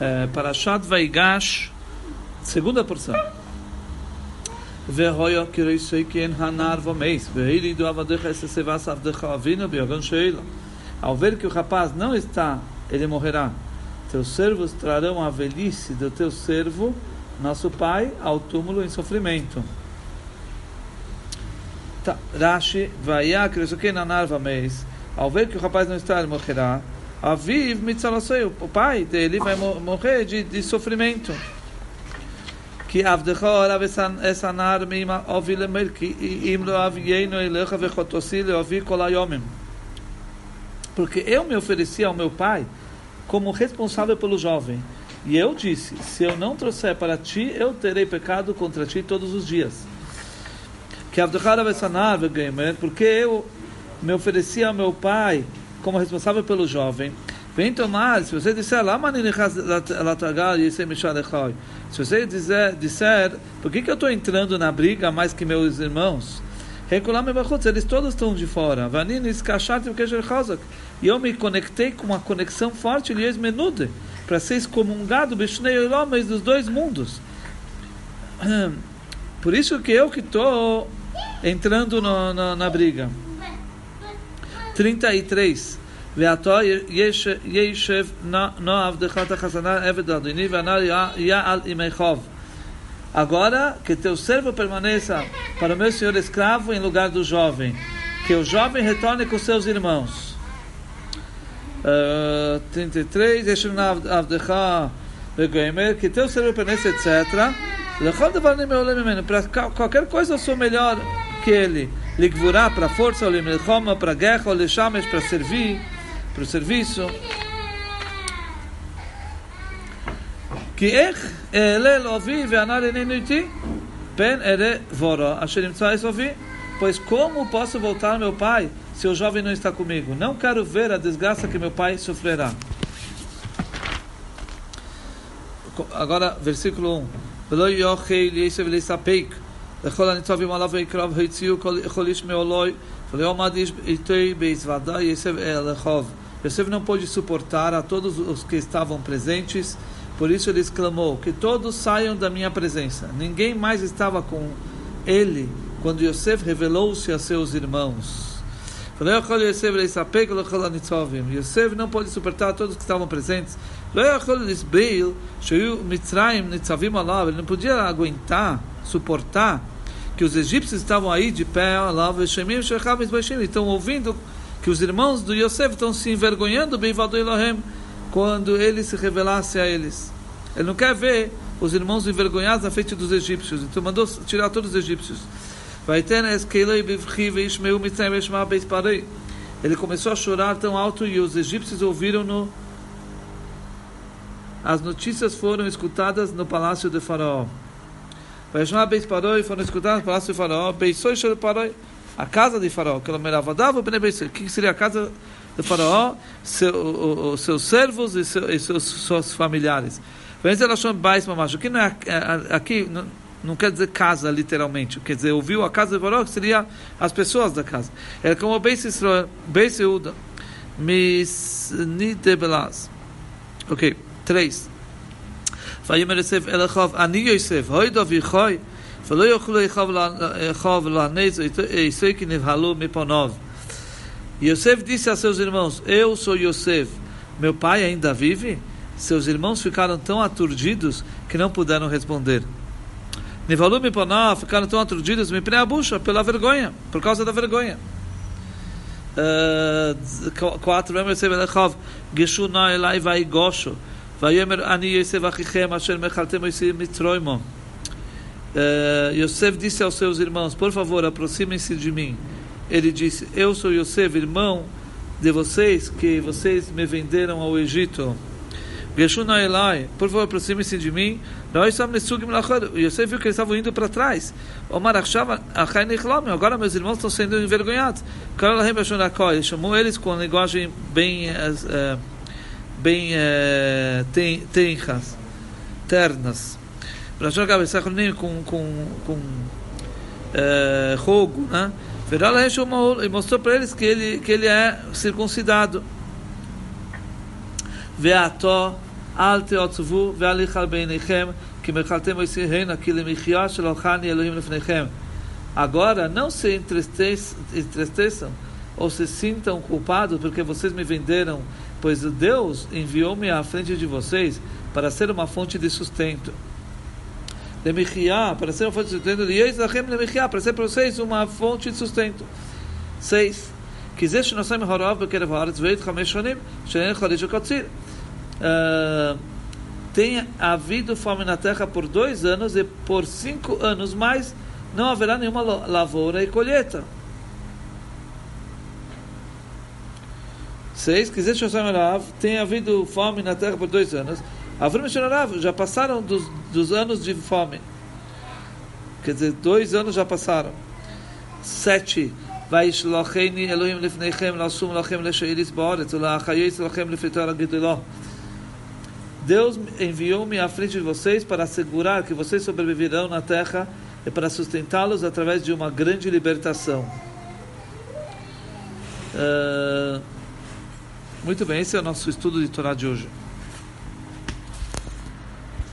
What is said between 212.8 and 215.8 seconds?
não, não quer dizer casa literalmente, quer dizer ouviu a